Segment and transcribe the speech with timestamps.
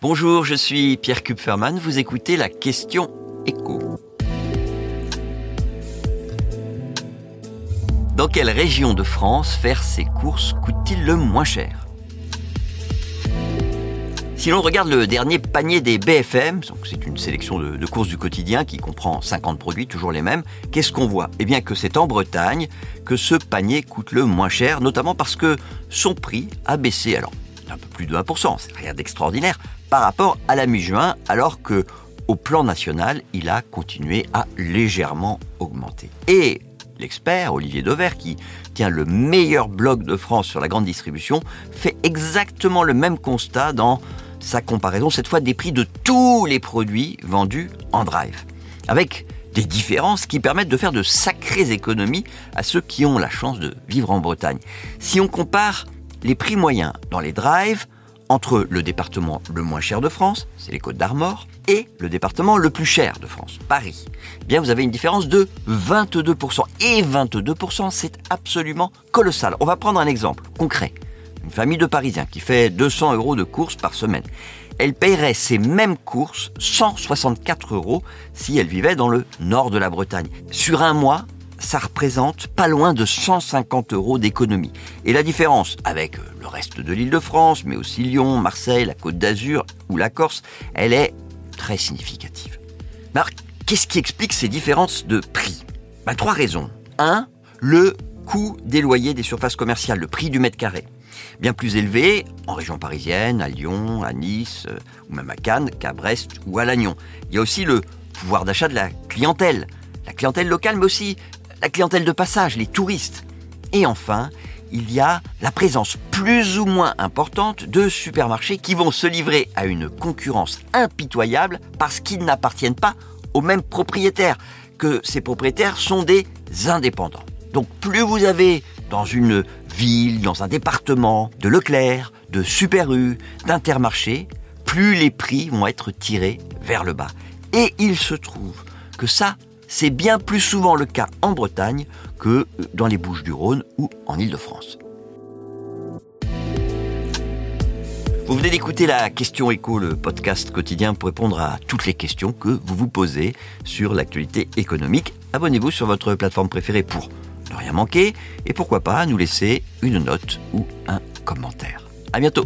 [0.00, 3.10] Bonjour, je suis Pierre Kupferman, vous écoutez la question
[3.46, 3.98] écho.
[8.14, 11.88] Dans quelle région de France faire ses courses coûte-t-il le moins cher?
[14.36, 18.16] Si l'on regarde le dernier panier des BFM, c'est une sélection de, de, courses du
[18.16, 21.28] quotidien qui comprend 50 produits, toujours les mêmes, qu'est-ce qu'on voit?
[21.40, 22.68] Eh bien que c'est en Bretagne
[23.04, 25.56] que ce panier coûte le moins cher, notamment parce que
[25.88, 27.16] son prix a baissé.
[27.16, 27.32] Alors,
[27.68, 29.58] un peu plus de 1%, c'est rien d'extraordinaire,
[29.90, 31.84] par rapport à la mi-juin, alors que
[32.28, 36.10] au plan national, il a continué à légèrement augmenter.
[36.26, 36.60] Et
[36.98, 38.36] l'expert Olivier Dover, qui
[38.74, 41.40] tient le meilleur blog de France sur la grande distribution,
[41.72, 44.00] fait exactement le même constat dans
[44.40, 48.44] sa comparaison, cette fois des prix de tous les produits vendus en drive.
[48.88, 53.30] Avec des différences qui permettent de faire de sacrées économies à ceux qui ont la
[53.30, 54.58] chance de vivre en Bretagne.
[54.98, 55.86] Si on compare
[56.22, 57.86] les prix moyens dans les drives
[58.28, 62.56] entre le département le moins cher de France, c'est les Côtes d'Armor, et le département
[62.56, 64.06] le plus cher de France, Paris.
[64.42, 66.62] Eh bien, vous avez une différence de 22%.
[66.80, 69.56] Et 22%, c'est absolument colossal.
[69.60, 70.92] On va prendre un exemple concret.
[71.44, 74.24] Une famille de Parisiens qui fait 200 euros de courses par semaine.
[74.78, 79.90] Elle paierait ces mêmes courses 164 euros si elle vivait dans le nord de la
[79.90, 80.28] Bretagne.
[80.50, 81.24] Sur un mois,
[81.58, 84.72] ça représente pas loin de 150 euros d'économie.
[85.04, 88.94] Et la différence avec le reste de l'île de France, mais aussi Lyon, Marseille, la
[88.94, 90.42] Côte d'Azur ou la Corse,
[90.74, 91.14] elle est
[91.56, 92.58] très significative.
[93.14, 93.34] Marc,
[93.66, 95.64] qu'est-ce qui explique ces différences de prix?
[96.06, 96.70] Ben, Trois raisons.
[96.98, 97.26] Un,
[97.60, 100.84] le coût des loyers des surfaces commerciales, le prix du mètre carré.
[101.40, 104.78] Bien plus élevé en région parisienne, à Lyon, à Nice, euh,
[105.10, 106.96] ou même à Cannes, qu'à Brest ou à Lannion.
[107.28, 107.80] Il y a aussi le
[108.12, 109.66] pouvoir d'achat de la clientèle.
[110.06, 111.16] La clientèle locale, mais aussi
[111.62, 113.24] la clientèle de passage, les touristes.
[113.72, 114.30] Et enfin,
[114.72, 119.48] il y a la présence plus ou moins importante de supermarchés qui vont se livrer
[119.56, 122.94] à une concurrence impitoyable parce qu'ils n'appartiennent pas
[123.34, 124.38] aux mêmes propriétaires,
[124.78, 126.26] que ces propriétaires sont des
[126.66, 127.24] indépendants.
[127.52, 129.44] Donc plus vous avez dans une
[129.76, 134.28] ville, dans un département, de Leclerc, de Super U, d'Intermarché,
[134.64, 137.08] plus les prix vont être tirés vers le bas.
[137.52, 138.64] Et il se trouve
[138.98, 139.36] que ça,
[139.68, 141.86] c'est bien plus souvent le cas en Bretagne
[142.18, 144.78] que dans les Bouches du Rhône ou en Île-de-France.
[148.26, 152.32] Vous venez d'écouter la Question Éco, le podcast quotidien pour répondre à toutes les questions
[152.32, 153.34] que vous vous posez
[153.64, 155.14] sur l'actualité économique.
[155.32, 157.08] Abonnez-vous sur votre plateforme préférée pour
[157.50, 158.12] ne rien manquer
[158.44, 161.88] et pourquoi pas nous laisser une note ou un commentaire.
[162.12, 162.44] À bientôt!